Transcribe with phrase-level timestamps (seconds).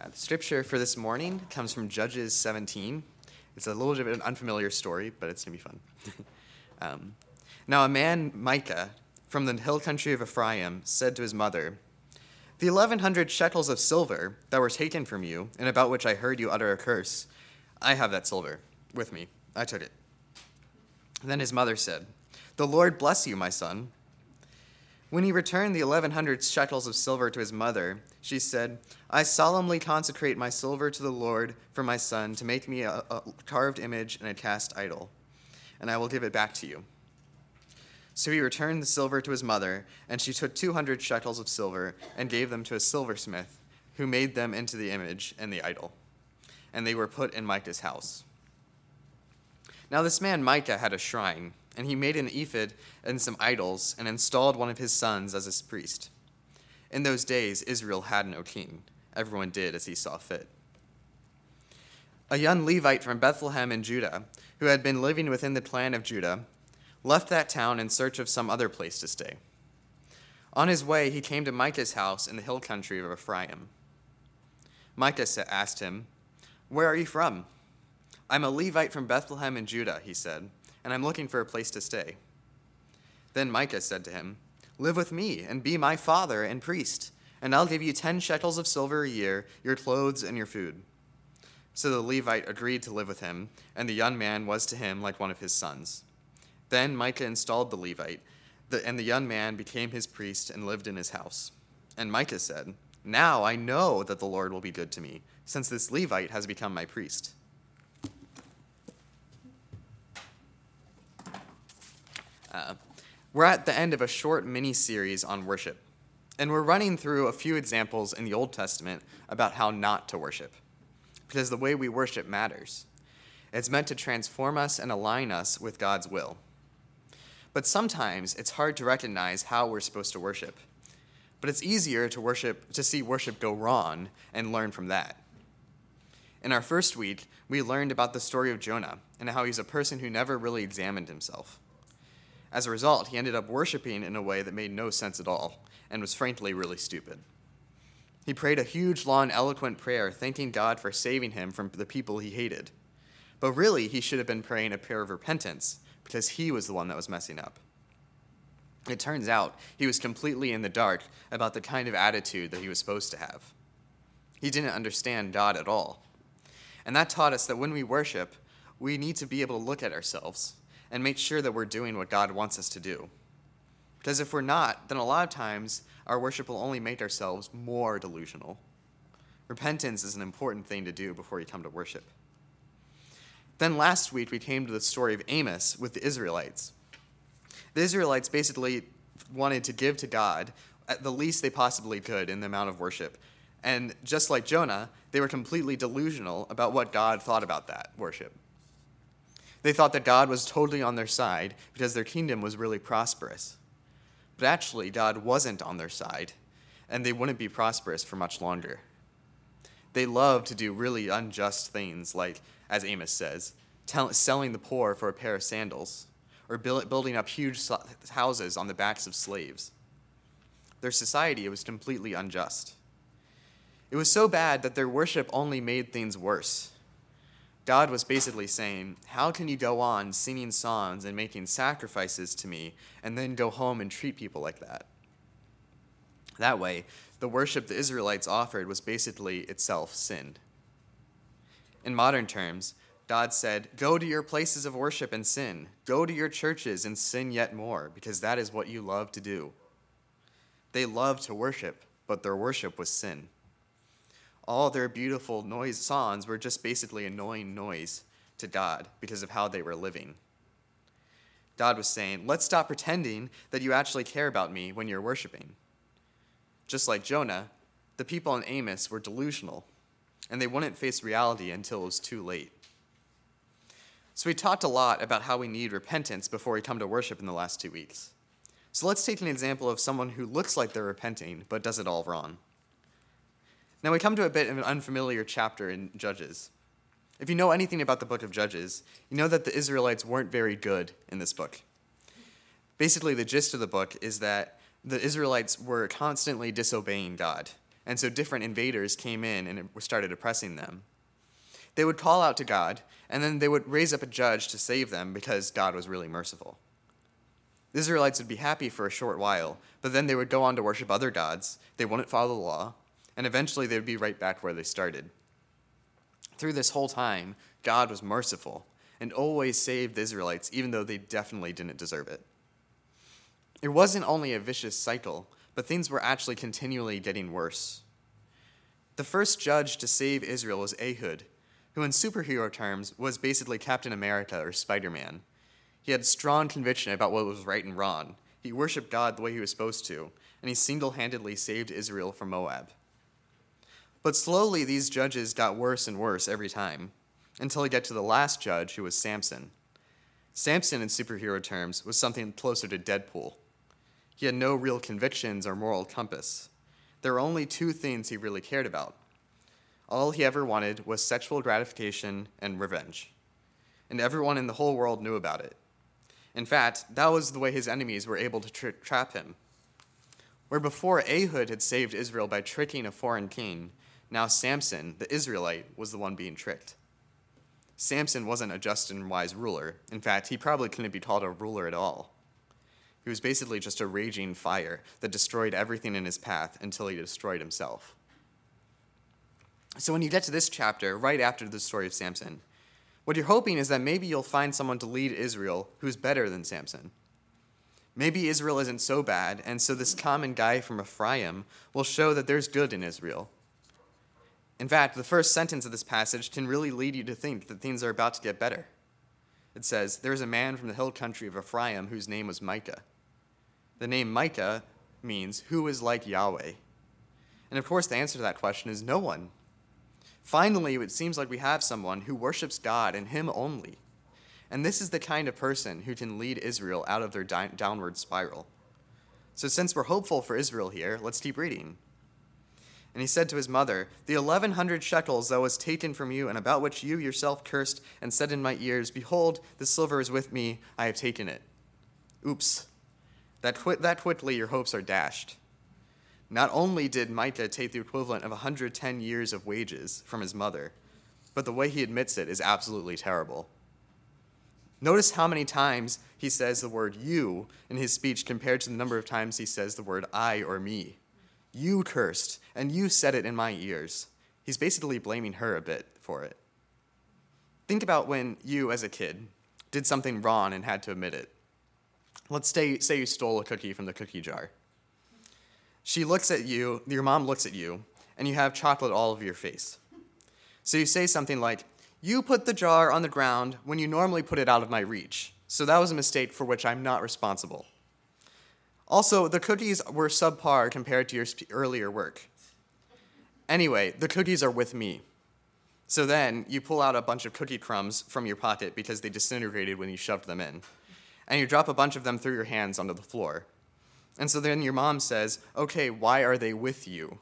[0.00, 3.02] Uh, the scripture for this morning comes from Judges 17.
[3.54, 6.24] It's a little bit of an unfamiliar story, but it's going to be fun.
[6.80, 7.14] um,
[7.66, 8.90] now, a man, Micah,
[9.28, 11.78] from the hill country of Ephraim, said to his mother,
[12.60, 16.14] The eleven hundred shekels of silver that were taken from you, and about which I
[16.14, 17.26] heard you utter a curse,
[17.82, 18.60] I have that silver
[18.94, 19.28] with me.
[19.54, 19.92] I took it.
[21.22, 22.06] Then his mother said,
[22.56, 23.90] The Lord bless you, my son.
[25.10, 29.22] When he returned the eleven hundred shekels of silver to his mother, she said, I
[29.22, 33.22] solemnly consecrate my silver to the Lord for my son to make me a, a,
[33.46, 35.10] carved image and a cast idol,
[35.80, 36.84] and I will give it back to you.
[38.14, 41.48] So he returned the silver to his mother, and she took two hundred shekels of
[41.48, 43.58] silver and gave them to a silversmith,
[43.94, 45.92] who made them into the image and the idol.
[46.72, 48.24] And they were put in Micah's house.
[49.90, 53.94] Now this man Micah had a shrine and he made an ephod and some idols,
[53.98, 56.10] and installed one of his sons as his priest.
[56.90, 58.82] In those days, Israel had no king.
[59.14, 60.48] Everyone did as he saw fit.
[62.30, 64.24] A young Levite from Bethlehem in Judah,
[64.58, 66.44] who had been living within the clan of Judah,
[67.02, 69.34] left that town in search of some other place to stay.
[70.52, 73.68] On his way, he came to Micah's house in the hill country of Ephraim.
[74.96, 76.06] Micah asked him,
[76.68, 77.46] Where are you from?
[78.28, 80.50] I'm a Levite from Bethlehem in Judah, he said
[80.84, 82.16] and I'm looking for a place to stay.
[83.34, 84.38] Then Micah said to him,
[84.80, 88.56] Live with me and be my father and priest, and I'll give you ten shekels
[88.56, 90.82] of silver a year, your clothes and your food.
[91.74, 95.02] So the Levite agreed to live with him, and the young man was to him
[95.02, 96.04] like one of his sons.
[96.70, 98.22] Then Micah installed the Levite,
[98.86, 101.52] and the young man became his priest and lived in his house.
[101.98, 102.72] And Micah said,
[103.04, 106.46] Now I know that the Lord will be good to me, since this Levite has
[106.46, 107.34] become my priest.
[112.50, 112.74] Uh,
[113.32, 115.78] we're at the end of a short mini series on worship,
[116.38, 120.18] and we're running through a few examples in the Old Testament about how not to
[120.18, 120.52] worship,
[121.28, 122.86] because the way we worship matters.
[123.52, 126.38] It's meant to transform us and align us with God's will.
[127.52, 130.58] But sometimes it's hard to recognize how we're supposed to worship.
[131.40, 135.18] But it's easier to worship to see worship go wrong and learn from that.
[136.42, 139.64] In our first week, we learned about the story of Jonah and how he's a
[139.64, 141.58] person who never really examined himself.
[142.52, 145.28] As a result, he ended up worshiping in a way that made no sense at
[145.28, 147.20] all and was frankly really stupid.
[148.26, 152.18] He prayed a huge, long, eloquent prayer, thanking God for saving him from the people
[152.18, 152.70] he hated.
[153.38, 156.74] But really, he should have been praying a prayer of repentance because he was the
[156.74, 157.58] one that was messing up.
[158.88, 162.60] It turns out he was completely in the dark about the kind of attitude that
[162.60, 163.52] he was supposed to have.
[164.40, 166.06] He didn't understand God at all.
[166.84, 168.34] And that taught us that when we worship,
[168.78, 170.54] we need to be able to look at ourselves
[170.90, 173.08] and make sure that we're doing what God wants us to do.
[173.98, 177.50] Because if we're not, then a lot of times our worship will only make ourselves
[177.52, 178.58] more delusional.
[179.48, 182.04] Repentance is an important thing to do before you come to worship.
[183.58, 186.72] Then last week we came to the story of Amos with the Israelites.
[187.74, 188.84] The Israelites basically
[189.34, 190.52] wanted to give to God
[190.88, 193.18] at the least they possibly could in the amount of worship.
[193.62, 198.32] And just like Jonah, they were completely delusional about what God thought about that worship.
[199.62, 203.56] They thought that God was totally on their side because their kingdom was really prosperous.
[204.36, 206.32] But actually, God wasn't on their side,
[206.88, 208.80] and they wouldn't be prosperous for much longer.
[209.92, 213.52] They loved to do really unjust things, like, as Amos says,
[213.86, 216.06] tell, selling the poor for a pair of sandals,
[216.48, 217.60] or build, building up huge
[218.10, 219.72] houses on the backs of slaves.
[220.80, 222.74] Their society was completely unjust.
[223.90, 226.70] It was so bad that their worship only made things worse.
[227.70, 232.48] God was basically saying, How can you go on singing songs and making sacrifices to
[232.48, 234.86] me and then go home and treat people like that?
[236.40, 236.84] That way,
[237.20, 240.36] the worship the Israelites offered was basically itself sin.
[241.84, 242.74] In modern terms,
[243.06, 245.68] God said, Go to your places of worship and sin.
[245.84, 249.20] Go to your churches and sin yet more, because that is what you love to
[249.20, 249.52] do.
[250.72, 253.28] They loved to worship, but their worship was sin
[254.50, 258.02] all their beautiful noise songs were just basically annoying noise
[258.36, 260.16] to God because of how they were living.
[261.56, 265.50] God was saying, Let's stop pretending that you actually care about me when you're worshiping.
[266.66, 267.48] Just like Jonah,
[267.96, 269.66] the people in Amos were delusional,
[270.28, 272.50] and they wouldn't face reality until it was too late.
[274.14, 277.20] So, we talked a lot about how we need repentance before we come to worship
[277.20, 278.10] in the last two weeks.
[278.72, 281.86] So, let's take an example of someone who looks like they're repenting but does it
[281.86, 282.38] all wrong.
[283.82, 286.50] Now we come to a bit of an unfamiliar chapter in Judges.
[287.18, 290.30] If you know anything about the book of Judges, you know that the Israelites weren't
[290.30, 291.62] very good in this book.
[292.76, 297.50] Basically, the gist of the book is that the Israelites were constantly disobeying God,
[297.86, 300.82] and so different invaders came in and started oppressing them.
[301.74, 304.58] They would call out to God, and then they would raise up a judge to
[304.58, 306.58] save them because God was really merciful.
[307.72, 310.56] The Israelites would be happy for a short while, but then they would go on
[310.56, 312.74] to worship other gods, they wouldn't follow the law,
[313.20, 315.10] and eventually they would be right back where they started.
[316.38, 318.66] Through this whole time, God was merciful
[318.98, 322.24] and always saved the Israelites, even though they definitely didn't deserve it.
[323.60, 327.82] It wasn't only a vicious cycle, but things were actually continually getting worse.
[328.96, 331.24] The first judge to save Israel was Ehud,
[331.74, 335.20] who, in superhero terms, was basically Captain America or Spider Man.
[335.82, 338.16] He had strong conviction about what was right and wrong.
[338.42, 342.12] He worshiped God the way he was supposed to, and he single handedly saved Israel
[342.12, 342.70] from Moab.
[344.02, 346.92] But slowly, these judges got worse and worse every time,
[347.38, 349.50] until we get to the last judge, who was Samson.
[350.32, 353.34] Samson, in superhero terms, was something closer to Deadpool.
[354.16, 356.48] He had no real convictions or moral compass.
[357.02, 358.96] There were only two things he really cared about.
[359.88, 363.12] All he ever wanted was sexual gratification and revenge.
[363.90, 365.56] And everyone in the whole world knew about it.
[366.34, 369.34] In fact, that was the way his enemies were able to tra- trap him.
[370.48, 373.72] Where before Ehud had saved Israel by tricking a foreign king,
[374.10, 376.74] now Samson, the Israelite, was the one being tricked.
[377.76, 379.76] Samson wasn't a just and wise ruler.
[379.90, 382.14] In fact, he probably couldn't be called a ruler at all.
[383.02, 386.96] He was basically just a raging fire that destroyed everything in his path until he
[386.96, 387.96] destroyed himself.
[389.78, 392.42] So when you get to this chapter, right after the story of Samson,
[393.04, 396.44] what you're hoping is that maybe you'll find someone to lead Israel who's better than
[396.44, 396.90] Samson.
[397.96, 402.26] Maybe Israel isn't so bad, and so this common guy from Ephraim will show that
[402.26, 403.30] there's good in Israel.
[404.60, 407.62] In fact, the first sentence of this passage can really lead you to think that
[407.62, 408.66] things are about to get better.
[409.54, 412.42] It says, There is a man from the hill country of Ephraim whose name was
[412.42, 412.82] Micah.
[413.78, 414.62] The name Micah
[415.02, 416.52] means, Who is like Yahweh?
[417.50, 419.30] And of course, the answer to that question is no one.
[420.22, 423.78] Finally, it seems like we have someone who worships God and Him only.
[424.50, 427.48] And this is the kind of person who can lead Israel out of their di-
[427.56, 428.46] downward spiral.
[429.34, 431.78] So, since we're hopeful for Israel here, let's keep reading.
[432.92, 436.28] And he said to his mother, The eleven hundred shekels that was taken from you,
[436.28, 440.10] and about which you yourself cursed and said in my ears, Behold, the silver is
[440.10, 441.42] with me, I have taken it.
[442.26, 442.66] Oops.
[443.42, 445.36] That, twi- that quickly your hopes are dashed.
[446.28, 450.72] Not only did Micah take the equivalent of 110 years of wages from his mother,
[451.34, 453.48] but the way he admits it is absolutely terrible.
[454.80, 458.76] Notice how many times he says the word you in his speech compared to the
[458.76, 460.99] number of times he says the word I or me.
[461.52, 464.06] You cursed, and you said it in my ears.
[464.42, 466.36] He's basically blaming her a bit for it.
[467.68, 469.28] Think about when you, as a kid,
[469.70, 471.32] did something wrong and had to admit it.
[472.28, 474.50] Let's say, say you stole a cookie from the cookie jar.
[475.82, 477.84] She looks at you, your mom looks at you,
[478.16, 479.78] and you have chocolate all over your face.
[480.62, 481.64] So you say something like,
[482.00, 484.80] You put the jar on the ground when you normally put it out of my
[484.80, 485.34] reach.
[485.46, 487.66] So that was a mistake for which I'm not responsible.
[488.90, 492.28] Also, the cookies were subpar compared to your earlier work.
[493.48, 495.00] Anyway, the cookies are with me.
[495.86, 499.08] So then you pull out a bunch of cookie crumbs from your pocket because they
[499.08, 500.62] disintegrated when you shoved them in.
[501.28, 503.46] And you drop a bunch of them through your hands onto the floor.
[504.18, 507.18] And so then your mom says, Okay, why are they with you?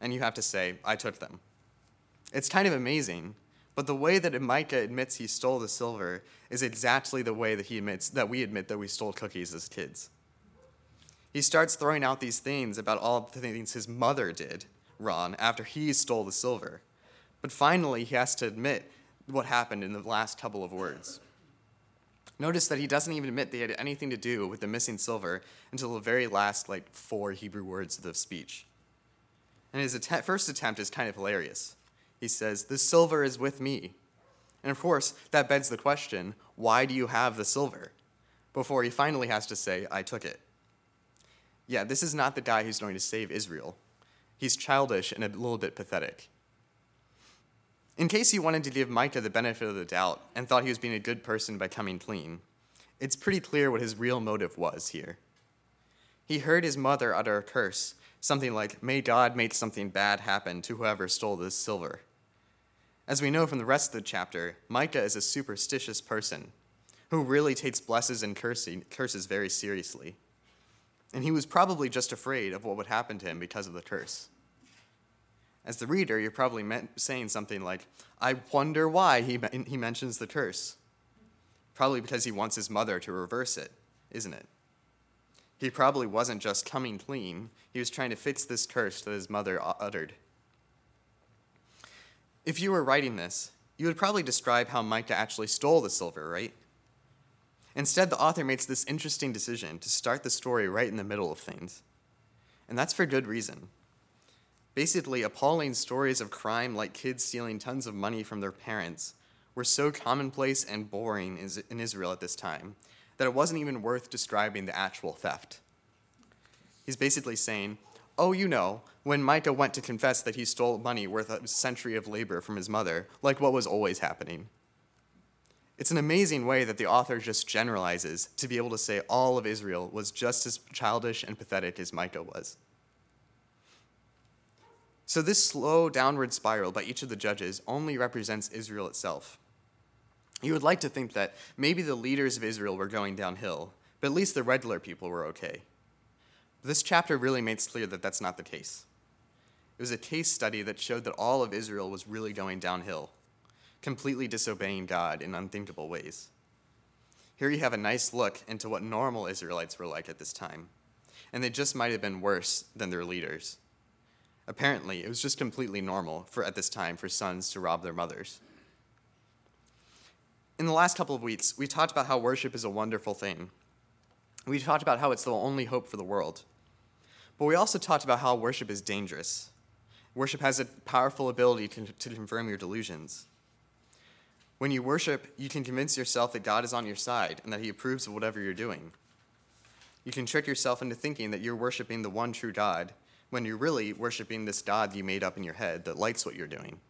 [0.00, 1.40] And you have to say, I took them.
[2.32, 3.34] It's kind of amazing,
[3.74, 7.66] but the way that Micah admits he stole the silver is exactly the way that
[7.66, 10.10] he admits that we admit that we stole cookies as kids.
[11.32, 14.64] He starts throwing out these things about all the things his mother did
[14.98, 16.80] wrong after he stole the silver.
[17.40, 18.90] But finally, he has to admit
[19.26, 21.20] what happened in the last couple of words.
[22.38, 25.42] Notice that he doesn't even admit they had anything to do with the missing silver
[25.72, 28.66] until the very last, like, four Hebrew words of the speech.
[29.72, 31.76] And his att- first attempt is kind of hilarious.
[32.20, 33.94] He says, The silver is with me.
[34.62, 37.92] And of course, that begs the question why do you have the silver?
[38.52, 40.40] Before he finally has to say, I took it.
[41.68, 43.76] Yeah, this is not the guy who's going to save Israel.
[44.36, 46.28] He's childish and a little bit pathetic.
[47.98, 50.70] In case you wanted to give Micah the benefit of the doubt and thought he
[50.70, 52.40] was being a good person by coming clean,
[52.98, 55.18] it's pretty clear what his real motive was here.
[56.24, 60.62] He heard his mother utter a curse, something like, May God make something bad happen
[60.62, 62.00] to whoever stole this silver.
[63.06, 66.52] As we know from the rest of the chapter, Micah is a superstitious person
[67.10, 70.16] who really takes blesses and curses very seriously.
[71.12, 73.82] And he was probably just afraid of what would happen to him because of the
[73.82, 74.28] curse.
[75.64, 76.64] As the reader, you're probably
[76.96, 77.86] saying something like,
[78.20, 80.76] I wonder why he, he mentions the curse.
[81.74, 83.70] Probably because he wants his mother to reverse it,
[84.10, 84.46] isn't it?
[85.58, 89.28] He probably wasn't just coming clean, he was trying to fix this curse that his
[89.28, 90.14] mother uttered.
[92.46, 96.28] If you were writing this, you would probably describe how Micah actually stole the silver,
[96.28, 96.52] right?
[97.74, 101.30] Instead, the author makes this interesting decision to start the story right in the middle
[101.30, 101.82] of things.
[102.68, 103.68] And that's for good reason.
[104.74, 109.14] Basically, appalling stories of crime like kids stealing tons of money from their parents
[109.54, 111.38] were so commonplace and boring
[111.70, 112.76] in Israel at this time
[113.16, 115.60] that it wasn't even worth describing the actual theft.
[116.86, 117.78] He's basically saying,
[118.16, 121.96] Oh, you know, when Micah went to confess that he stole money worth a century
[121.96, 124.48] of labor from his mother, like what was always happening.
[125.78, 129.38] It's an amazing way that the author just generalizes to be able to say all
[129.38, 132.56] of Israel was just as childish and pathetic as Micah was.
[135.06, 139.38] So, this slow downward spiral by each of the judges only represents Israel itself.
[140.42, 144.08] You would like to think that maybe the leaders of Israel were going downhill, but
[144.08, 145.62] at least the regular people were okay.
[146.62, 148.84] This chapter really makes clear that that's not the case.
[149.78, 153.10] It was a case study that showed that all of Israel was really going downhill,
[153.82, 156.28] completely disobeying God in unthinkable ways.
[157.36, 160.68] Here you have a nice look into what normal Israelites were like at this time,
[161.32, 163.58] and they just might have been worse than their leaders.
[164.48, 167.92] Apparently, it was just completely normal for at this time for sons to rob their
[167.92, 168.40] mothers.
[170.58, 173.50] In the last couple of weeks, we talked about how worship is a wonderful thing.
[174.46, 176.42] We talked about how it's the only hope for the world.
[177.38, 179.50] But we also talked about how worship is dangerous.
[180.14, 183.26] Worship has a powerful ability to, to confirm your delusions.
[184.58, 187.60] When you worship, you can convince yourself that God is on your side and that
[187.60, 188.92] He approves of whatever you're doing.
[190.04, 192.92] You can trick yourself into thinking that you're worshiping the one true God
[193.30, 196.34] when you're really worshiping this God you made up in your head that likes what
[196.34, 196.80] you're doing.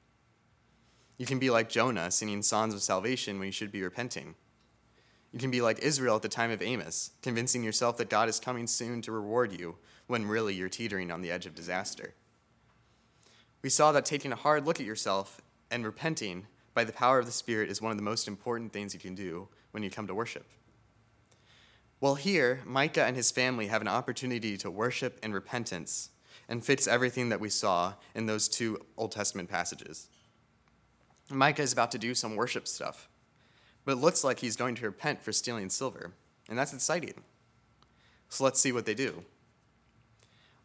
[1.18, 4.36] You can be like Jonah, singing songs of salvation when you should be repenting.
[5.32, 8.40] You can be like Israel at the time of Amos, convincing yourself that God is
[8.40, 12.14] coming soon to reward you when really you're teetering on the edge of disaster.
[13.60, 16.46] We saw that taking a hard look at yourself and repenting
[16.78, 19.16] by the power of the Spirit is one of the most important things you can
[19.16, 20.46] do when you come to worship.
[22.00, 26.10] Well, here, Micah and his family have an opportunity to worship in repentance
[26.48, 30.06] and fits everything that we saw in those two Old Testament passages.
[31.28, 33.08] Micah is about to do some worship stuff,
[33.84, 36.12] but it looks like he's going to repent for stealing silver,
[36.48, 37.24] and that's exciting.
[38.28, 39.24] So let's see what they do.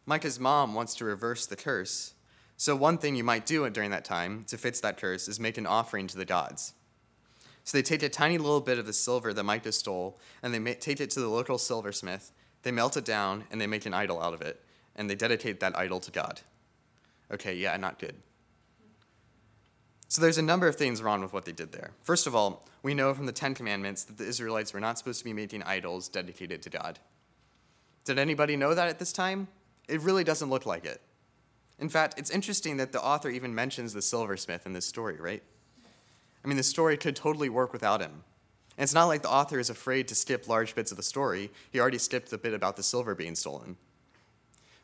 [0.06, 2.14] Micah's mom wants to reverse the curse,
[2.56, 5.58] so one thing you might do during that time to fix that curse is make
[5.58, 6.74] an offering to the gods.
[7.64, 10.74] So they take a tiny little bit of the silver that Micah stole, and they
[10.74, 12.30] take it to the local silversmith.
[12.62, 14.62] They melt it down, and they make an idol out of it,
[14.94, 16.42] and they dedicate that idol to God.
[17.32, 18.14] Okay, yeah, not good.
[20.08, 21.90] So there's a number of things wrong with what they did there.
[22.02, 25.18] First of all, we know from the Ten Commandments that the Israelites were not supposed
[25.18, 26.98] to be making idols dedicated to God.
[28.04, 29.48] Did anybody know that at this time?
[29.88, 31.00] It really doesn't look like it.
[31.78, 35.42] In fact, it's interesting that the author even mentions the silversmith in this story, right?
[36.44, 38.22] I mean, the story could totally work without him.
[38.76, 41.50] And it's not like the author is afraid to skip large bits of the story.
[41.70, 43.76] He already skipped the bit about the silver being stolen.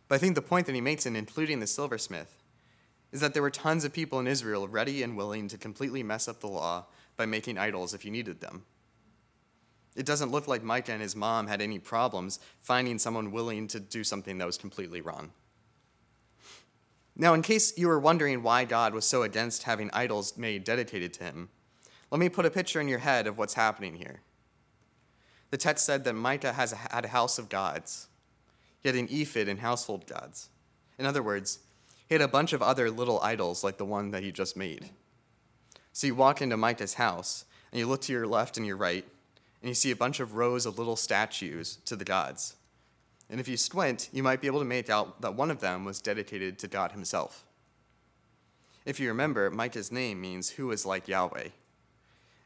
[0.08, 2.36] But I think the point that he makes in including the silversmith
[3.12, 6.28] is that there were tons of people in Israel ready and willing to completely mess
[6.28, 8.64] up the law by making idols if you needed them.
[9.96, 13.80] It doesn't look like Micah and his mom had any problems finding someone willing to
[13.80, 15.32] do something that was completely wrong.
[17.20, 21.12] Now, in case you were wondering why God was so against having idols made dedicated
[21.12, 21.50] to him,
[22.10, 24.22] let me put a picture in your head of what's happening here.
[25.50, 28.08] The text said that Micah has had a house of gods.
[28.82, 30.48] He had an ephod and household gods.
[30.98, 31.58] In other words,
[32.08, 34.88] he had a bunch of other little idols like the one that he just made.
[35.92, 39.04] So you walk into Micah's house, and you look to your left and your right,
[39.60, 42.56] and you see a bunch of rows of little statues to the gods.
[43.30, 45.84] And if you squint, you might be able to make out that one of them
[45.84, 47.44] was dedicated to God Himself.
[48.84, 51.48] If you remember, Micah's name means who is like Yahweh.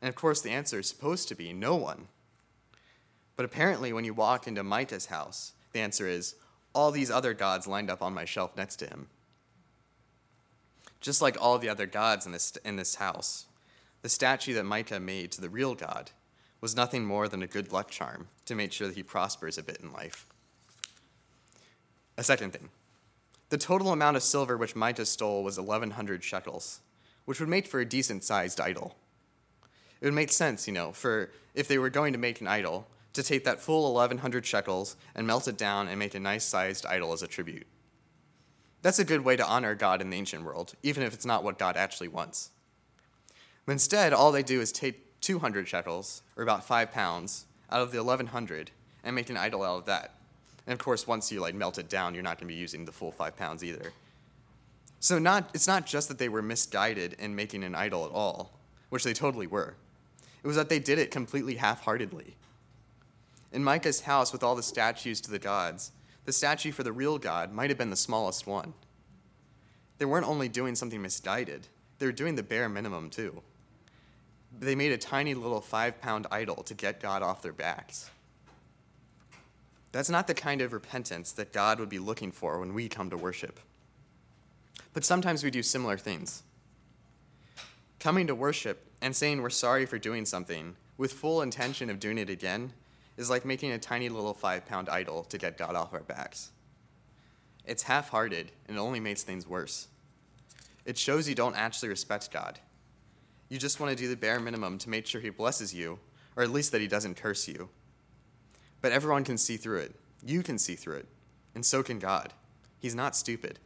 [0.03, 2.09] And of course, the answer is supposed to be no one.
[3.37, 6.35] But apparently, when you walk into Micah's house, the answer is
[6.75, 9.09] all these other gods lined up on my shelf next to him
[11.05, 13.45] just like all the other gods in this, in this house.
[14.01, 16.13] The statue that Micah made to the real God
[16.63, 19.63] was nothing more than a good luck charm to make sure that he prospers a
[19.63, 20.25] bit in life.
[22.17, 22.69] A second thing
[23.51, 26.81] the total amount of silver which Micah stole was 1,100 shekels,
[27.25, 28.97] which would make for a decent sized idol.
[30.01, 32.89] It would make sense, you know, for if they were going to make an idol,
[33.13, 36.85] to take that full 1,100 shekels and melt it down and make a nice sized
[36.85, 37.67] idol as a tribute.
[38.83, 41.45] That's a good way to honor God in the ancient world, even if it's not
[41.45, 42.51] what God actually wants.
[43.65, 47.93] But instead, all they do is take 200 shekels, or about 5 pounds, out of
[47.93, 48.71] the 1100
[49.03, 50.15] and make an idol out of that.
[50.67, 52.85] And of course, once you like melt it down, you're not going to be using
[52.85, 53.93] the full five pounds either.
[55.01, 58.59] So not, it's not just that they were misguided in making an idol at all,
[58.89, 59.75] which they totally were.
[60.43, 62.37] It was that they did it completely half heartedly.
[63.53, 65.93] In Micah's house, with all the statues to the gods,
[66.25, 68.73] the statue for the real God might have been the smallest one.
[69.99, 71.69] They weren't only doing something misguided,
[71.99, 73.43] they were doing the bare minimum too.
[74.59, 78.11] They made a tiny little five pound idol to get God off their backs.
[79.95, 83.11] That's not the kind of repentance that God would be looking for when we come
[83.11, 83.61] to worship.
[84.93, 86.43] But sometimes we do similar things.
[88.01, 92.19] Coming to worship and saying we're sorry for doing something with full intention of doing
[92.19, 92.73] it again
[93.17, 96.51] is like making a tiny little five pound idol to get God off our backs.
[97.65, 99.87] It's half hearted and it only makes things worse.
[100.85, 102.59] It shows you don't actually respect God.
[103.49, 106.01] You just want to do the bare minimum to make sure He blesses you,
[106.35, 107.69] or at least that He doesn't curse you.
[108.85, 109.95] But everyone can see through it.
[110.23, 111.09] You can see through it.
[111.55, 112.35] And so can God.
[112.79, 113.59] He's not stupid.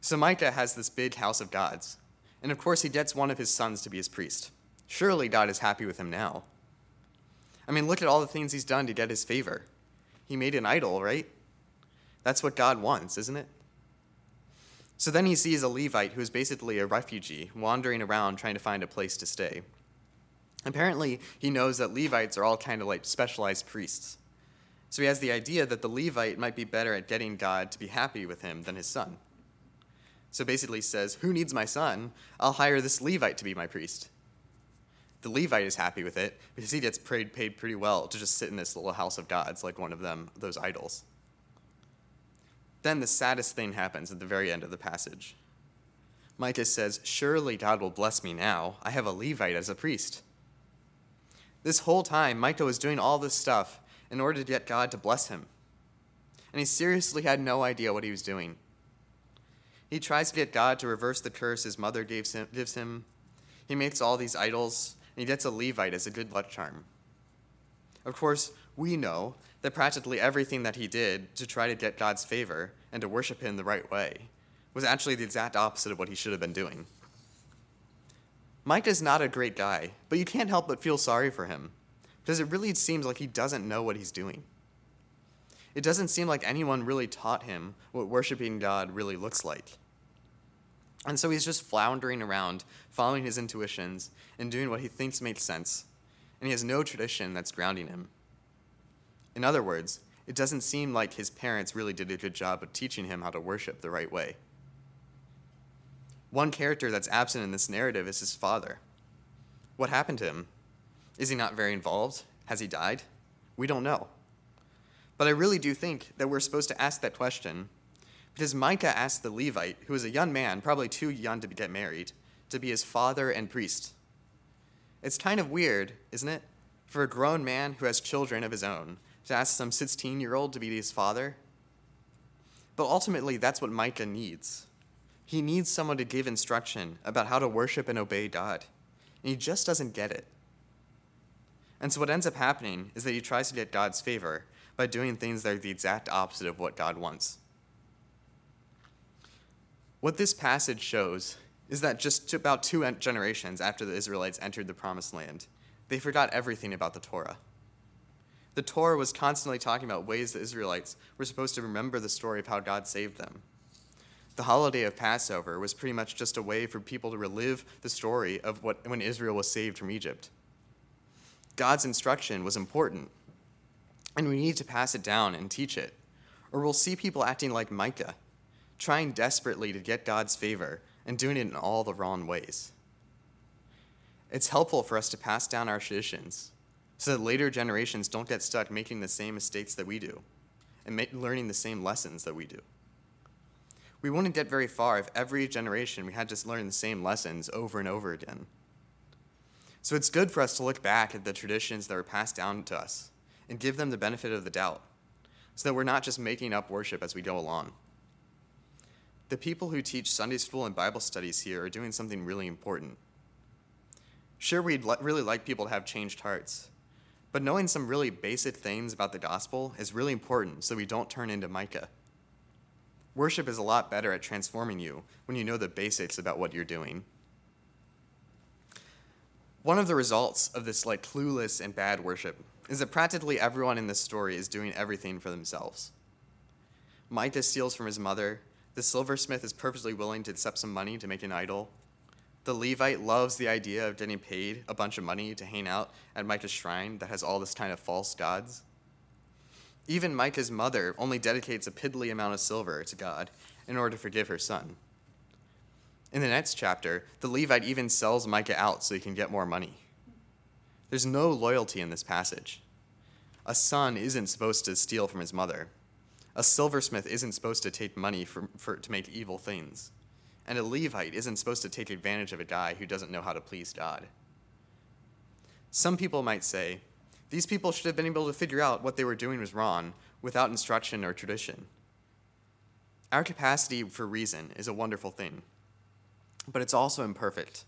[0.00, 1.98] So Micah has this big house of gods.
[2.42, 4.52] And of course, he gets one of his sons to be his priest.
[4.86, 6.44] Surely God is happy with him now.
[7.68, 9.66] I mean, look at all the things he's done to get his favor.
[10.26, 11.28] He made an idol, right?
[12.22, 13.48] That's what God wants, isn't it?
[14.96, 18.60] So then he sees a Levite who is basically a refugee wandering around trying to
[18.60, 19.60] find a place to stay.
[20.66, 24.18] Apparently, he knows that Levites are all kind of like specialized priests.
[24.90, 27.78] So he has the idea that the Levite might be better at getting God to
[27.78, 29.16] be happy with him than his son.
[30.32, 32.12] So basically he says, Who needs my son?
[32.40, 34.10] I'll hire this Levite to be my priest.
[35.22, 38.36] The Levite is happy with it because he gets paid, paid pretty well to just
[38.36, 41.04] sit in this little house of gods like one of them, those idols.
[42.82, 45.36] Then the saddest thing happens at the very end of the passage.
[46.38, 48.76] Micah says, Surely God will bless me now.
[48.82, 50.22] I have a Levite as a priest.
[51.66, 54.96] This whole time, Micah was doing all this stuff in order to get God to
[54.96, 55.46] bless him.
[56.52, 58.54] And he seriously had no idea what he was doing.
[59.90, 62.46] He tries to get God to reverse the curse his mother gives him.
[62.52, 63.04] Him.
[63.66, 66.84] He makes all these idols, and he gets a Levite as a good luck charm.
[68.04, 72.24] Of course, we know that practically everything that he did to try to get God's
[72.24, 74.28] favor and to worship him the right way
[74.72, 76.86] was actually the exact opposite of what he should have been doing.
[78.68, 81.70] Micah is not a great guy, but you can't help but feel sorry for him,
[82.20, 84.42] because it really seems like he doesn't know what he's doing.
[85.76, 89.78] It doesn't seem like anyone really taught him what worshiping God really looks like.
[91.06, 95.44] And so he's just floundering around, following his intuitions, and doing what he thinks makes
[95.44, 95.84] sense,
[96.40, 98.08] and he has no tradition that's grounding him.
[99.36, 102.72] In other words, it doesn't seem like his parents really did a good job of
[102.72, 104.34] teaching him how to worship the right way.
[106.36, 108.78] One character that's absent in this narrative is his father.
[109.78, 110.48] What happened to him?
[111.16, 112.24] Is he not very involved?
[112.44, 113.04] Has he died?
[113.56, 114.08] We don't know.
[115.16, 117.70] But I really do think that we're supposed to ask that question
[118.34, 121.70] because Micah asked the Levite, who was a young man, probably too young to get
[121.70, 122.12] married,
[122.50, 123.94] to be his father and priest.
[125.02, 126.42] It's kind of weird, isn't it,
[126.84, 130.34] for a grown man who has children of his own to ask some 16 year
[130.34, 131.34] old to be his father?
[132.76, 134.66] But ultimately, that's what Micah needs.
[135.26, 138.64] He needs someone to give instruction about how to worship and obey God.
[139.22, 140.24] And he just doesn't get it.
[141.80, 144.44] And so what ends up happening is that he tries to get God's favor
[144.76, 147.38] by doing things that are the exact opposite of what God wants.
[149.98, 151.36] What this passage shows
[151.68, 155.48] is that just about two generations after the Israelites entered the promised land,
[155.88, 157.38] they forgot everything about the Torah.
[158.54, 162.38] The Torah was constantly talking about ways the Israelites were supposed to remember the story
[162.38, 163.42] of how God saved them
[164.36, 167.88] the holiday of Passover was pretty much just a way for people to relive the
[167.88, 170.28] story of what, when Israel was saved from Egypt.
[171.56, 173.10] God's instruction was important,
[174.14, 175.94] and we need to pass it down and teach it,
[176.52, 178.14] or we'll see people acting like Micah,
[178.78, 182.72] trying desperately to get God's favor and doing it in all the wrong ways.
[184.30, 186.52] It's helpful for us to pass down our traditions
[186.98, 190.20] so that later generations don't get stuck making the same mistakes that we do
[190.84, 192.60] and ma- learning the same lessons that we do
[194.02, 197.50] we wouldn't get very far if every generation we had to learn the same lessons
[197.52, 198.46] over and over again.
[199.82, 202.64] So it's good for us to look back at the traditions that were passed down
[202.64, 203.10] to us
[203.48, 204.82] and give them the benefit of the doubt
[205.54, 207.72] so that we're not just making up worship as we go along.
[209.28, 212.98] The people who teach Sunday school and Bible studies here are doing something really important.
[214.38, 216.68] Sure, we'd really like people to have changed hearts,
[217.32, 221.08] but knowing some really basic things about the gospel is really important so we don't
[221.08, 221.88] turn into Micah.
[223.16, 226.52] Worship is a lot better at transforming you when you know the basics about what
[226.52, 227.02] you're doing.
[229.62, 232.36] One of the results of this like clueless and bad worship
[232.68, 235.92] is that practically everyone in this story is doing everything for themselves.
[237.08, 238.42] Micah steals from his mother.
[238.74, 241.70] The silversmith is perfectly willing to accept some money to make an idol.
[242.44, 245.90] The Levite loves the idea of getting paid a bunch of money to hang out
[246.14, 248.62] at Micah's shrine that has all this kind of false gods.
[249.88, 253.30] Even Micah's mother only dedicates a piddly amount of silver to God
[253.68, 254.76] in order to forgive her son.
[256.12, 259.46] In the next chapter, the Levite even sells Micah out so he can get more
[259.46, 259.74] money.
[260.90, 262.62] There's no loyalty in this passage.
[263.44, 265.68] A son isn't supposed to steal from his mother.
[266.34, 269.90] A silversmith isn't supposed to take money for, for, to make evil things.
[270.46, 273.32] And a Levite isn't supposed to take advantage of a guy who doesn't know how
[273.32, 274.06] to please God.
[275.70, 276.80] Some people might say,
[277.30, 279.94] these people should have been able to figure out what they were doing was wrong
[280.22, 281.66] without instruction or tradition.
[283.12, 285.42] Our capacity for reason is a wonderful thing,
[286.50, 287.64] but it's also imperfect.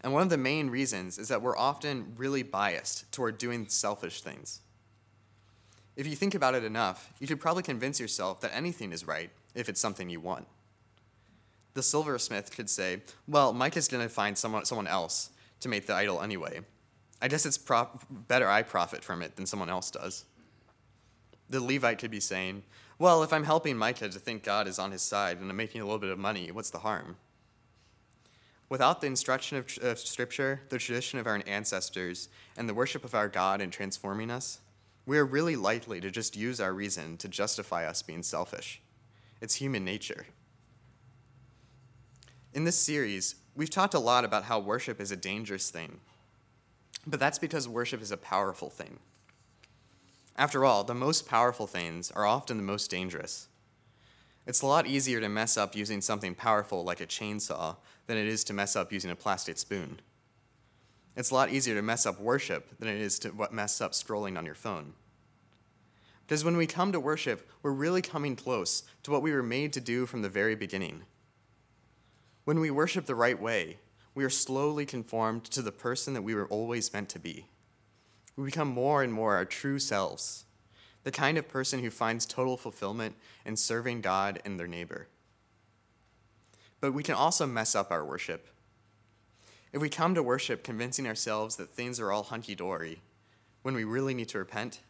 [0.00, 4.20] And one of the main reasons is that we're often really biased toward doing selfish
[4.20, 4.60] things.
[5.96, 9.30] If you think about it enough, you could probably convince yourself that anything is right
[9.54, 10.46] if it's something you want.
[11.72, 15.86] The silversmith could say, Well, Mike is going to find someone, someone else to make
[15.86, 16.60] the idol anyway.
[17.20, 20.24] I guess it's prop- better I profit from it than someone else does.
[21.48, 22.62] The Levite could be saying,
[22.98, 25.80] Well, if I'm helping Micah to think God is on his side and I'm making
[25.80, 27.16] a little bit of money, what's the harm?
[28.68, 33.14] Without the instruction of, of Scripture, the tradition of our ancestors, and the worship of
[33.14, 34.58] our God in transforming us,
[35.06, 38.82] we are really likely to just use our reason to justify us being selfish.
[39.40, 40.26] It's human nature.
[42.52, 46.00] In this series, we've talked a lot about how worship is a dangerous thing,
[47.06, 48.98] but that's because worship is a powerful thing.
[50.36, 53.48] After all, the most powerful things are often the most dangerous.
[54.46, 58.26] It's a lot easier to mess up using something powerful like a chainsaw than it
[58.26, 60.00] is to mess up using a plastic spoon.
[61.16, 64.36] It's a lot easier to mess up worship than it is to mess up scrolling
[64.36, 64.92] on your phone.
[66.26, 69.72] Because when we come to worship, we're really coming close to what we were made
[69.72, 71.02] to do from the very beginning.
[72.44, 73.78] When we worship the right way,
[74.16, 77.46] we are slowly conformed to the person that we were always meant to be.
[78.34, 80.44] We become more and more our true selves,
[81.04, 85.06] the kind of person who finds total fulfillment in serving God and their neighbor.
[86.80, 88.48] But we can also mess up our worship
[89.76, 93.02] if we come to worship convincing ourselves that things are all hunky dory,
[93.60, 94.80] when we really need to repent,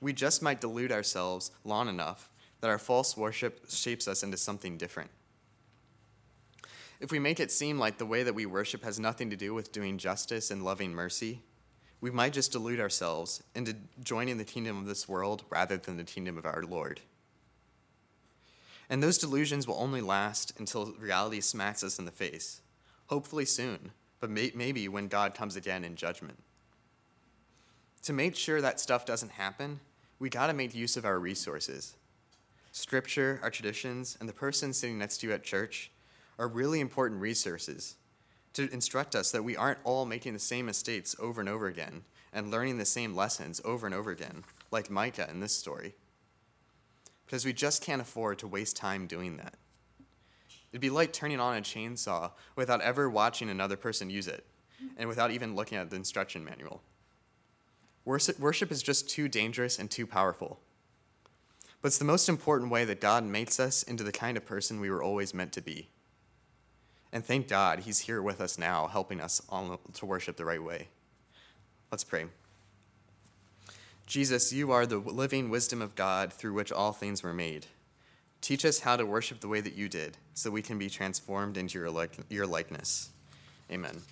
[0.00, 2.30] we just might delude ourselves long enough
[2.62, 5.10] that our false worship shapes us into something different.
[7.02, 9.52] If we make it seem like the way that we worship has nothing to do
[9.52, 11.42] with doing justice and loving mercy,
[12.00, 16.04] we might just delude ourselves into joining the kingdom of this world rather than the
[16.04, 17.00] kingdom of our Lord.
[18.88, 22.60] And those delusions will only last until reality smacks us in the face,
[23.08, 26.38] hopefully soon, but may- maybe when God comes again in judgment.
[28.04, 29.80] To make sure that stuff doesn't happen,
[30.20, 31.96] we got to make use of our resources.
[32.70, 35.90] Scripture, our traditions, and the person sitting next to you at church
[36.38, 37.96] are really important resources
[38.54, 42.02] to instruct us that we aren't all making the same mistakes over and over again
[42.32, 45.94] and learning the same lessons over and over again, like Micah in this story.
[47.24, 49.54] Because we just can't afford to waste time doing that.
[50.70, 54.46] It'd be like turning on a chainsaw without ever watching another person use it
[54.96, 56.82] and without even looking at the instruction manual.
[58.04, 60.60] Worship is just too dangerous and too powerful.
[61.80, 64.80] But it's the most important way that God makes us into the kind of person
[64.80, 65.88] we were always meant to be.
[67.12, 70.62] And thank God He's here with us now, helping us all to worship the right
[70.62, 70.88] way.
[71.90, 72.26] Let's pray.
[74.06, 77.66] Jesus, you are the living wisdom of God through which all things were made.
[78.40, 81.56] Teach us how to worship the way that you did, so we can be transformed
[81.56, 83.10] into your, like, your likeness.
[83.70, 84.02] Amen.